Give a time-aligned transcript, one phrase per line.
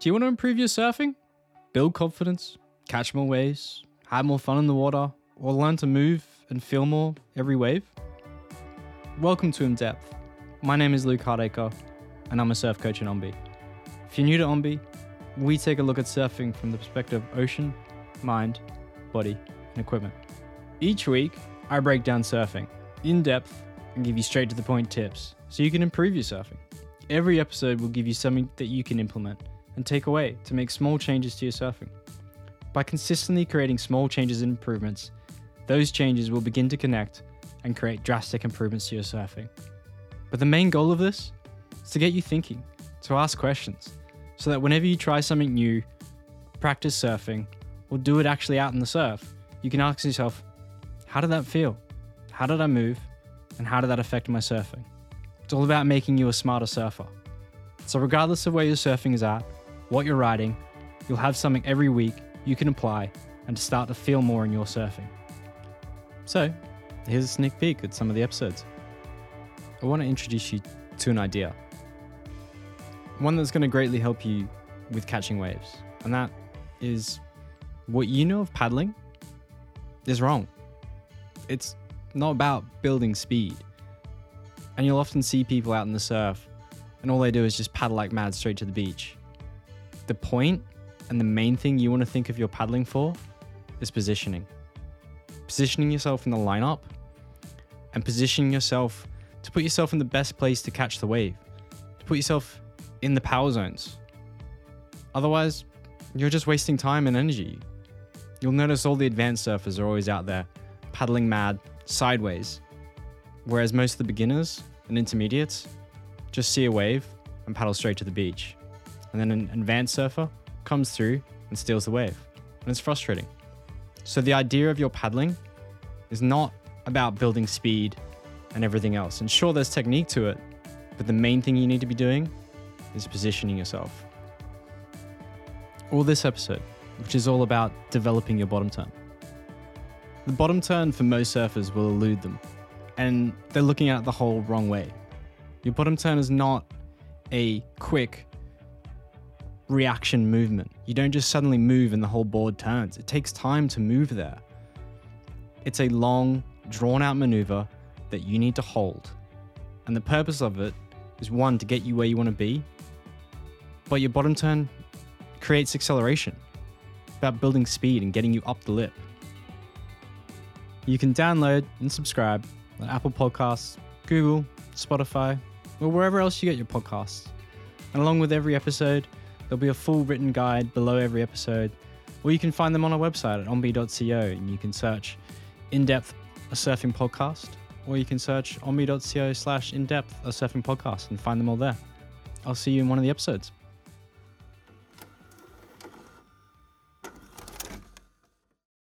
[0.00, 1.16] Do you want to improve your surfing?
[1.72, 2.56] Build confidence,
[2.88, 6.86] catch more waves, have more fun in the water, or learn to move and feel
[6.86, 7.82] more every wave?
[9.20, 10.14] Welcome to In Depth.
[10.62, 11.72] My name is Luke Hardacre,
[12.30, 13.34] and I'm a surf coach in Ombe.
[14.08, 14.78] If you're new to Ombe,
[15.36, 17.74] we take a look at surfing from the perspective of ocean,
[18.22, 18.60] mind,
[19.12, 19.36] body,
[19.74, 20.14] and equipment.
[20.80, 21.32] Each week,
[21.70, 22.68] I break down surfing
[23.02, 23.64] in depth
[23.96, 26.58] and give you straight to the point tips so you can improve your surfing.
[27.10, 29.40] Every episode will give you something that you can implement
[29.78, 31.86] and take away to make small changes to your surfing.
[32.72, 35.12] By consistently creating small changes and improvements,
[35.68, 37.22] those changes will begin to connect
[37.62, 39.48] and create drastic improvements to your surfing.
[40.32, 41.30] But the main goal of this
[41.80, 42.60] is to get you thinking,
[43.02, 43.90] to ask questions,
[44.34, 45.80] so that whenever you try something new,
[46.58, 47.46] practice surfing,
[47.88, 50.42] or do it actually out in the surf, you can ask yourself,
[51.06, 51.78] how did that feel?
[52.32, 52.98] How did I move?
[53.58, 54.84] And how did that affect my surfing?
[55.44, 57.06] It's all about making you a smarter surfer.
[57.86, 59.44] So, regardless of where your surfing is at,
[59.88, 60.56] what you're riding,
[61.08, 63.10] you'll have something every week you can apply
[63.46, 65.08] and to start to feel more in your surfing.
[66.24, 66.52] So,
[67.06, 68.64] here's a sneak peek at some of the episodes.
[69.82, 70.60] I want to introduce you
[70.98, 71.54] to an idea.
[73.18, 74.48] One that's going to greatly help you
[74.90, 76.30] with catching waves, and that
[76.80, 77.20] is
[77.86, 78.94] what you know of paddling
[80.06, 80.46] is wrong.
[81.48, 81.76] It's
[82.14, 83.56] not about building speed.
[84.76, 86.46] And you'll often see people out in the surf,
[87.02, 89.16] and all they do is just paddle like mad straight to the beach
[90.08, 90.64] the point
[91.10, 93.14] and the main thing you want to think of your paddling for
[93.80, 94.46] is positioning.
[95.46, 96.80] Positioning yourself in the lineup
[97.94, 99.06] and positioning yourself
[99.42, 101.34] to put yourself in the best place to catch the wave,
[101.98, 102.60] to put yourself
[103.02, 103.98] in the power zones.
[105.14, 105.64] Otherwise,
[106.14, 107.58] you're just wasting time and energy.
[108.40, 110.46] You'll notice all the advanced surfers are always out there
[110.92, 112.60] paddling mad sideways,
[113.44, 115.68] whereas most of the beginners and intermediates
[116.32, 117.06] just see a wave
[117.46, 118.56] and paddle straight to the beach
[119.12, 120.28] and then an advanced surfer
[120.64, 122.16] comes through and steals the wave.
[122.60, 123.26] And it's frustrating.
[124.04, 125.36] So the idea of your paddling
[126.10, 126.52] is not
[126.86, 127.96] about building speed
[128.54, 129.20] and everything else.
[129.20, 130.38] And sure, there's technique to it,
[130.96, 132.30] but the main thing you need to be doing
[132.94, 134.04] is positioning yourself.
[135.90, 136.62] Or this episode,
[136.98, 138.90] which is all about developing your bottom turn.
[140.26, 142.38] The bottom turn for most surfers will elude them,
[142.98, 144.92] and they're looking at it the whole wrong way.
[145.62, 146.70] Your bottom turn is not
[147.32, 148.26] a quick
[149.68, 150.70] reaction movement.
[150.86, 152.96] You don't just suddenly move and the whole board turns.
[152.96, 154.38] It takes time to move there.
[155.64, 157.68] It's a long, drawn out maneuver
[158.10, 159.10] that you need to hold.
[159.86, 160.74] And the purpose of it
[161.20, 162.62] is one, to get you where you want to be,
[163.88, 164.68] but your bottom turn
[165.40, 166.34] creates acceleration.
[167.18, 168.92] about building speed and getting you up the lip.
[170.86, 172.46] You can download and subscribe
[172.80, 175.38] on Apple Podcasts, Google, Spotify,
[175.80, 177.26] or wherever else you get your podcasts.
[177.92, 179.06] And along with every episode,
[179.48, 181.70] There'll be a full written guide below every episode,
[182.22, 185.16] or you can find them on our website at ombe.co and you can search
[185.70, 186.14] in depth
[186.50, 187.50] a surfing podcast,
[187.86, 191.56] or you can search ombe.co slash in depth a surfing podcast and find them all
[191.56, 191.76] there.
[192.44, 193.52] I'll see you in one of the episodes.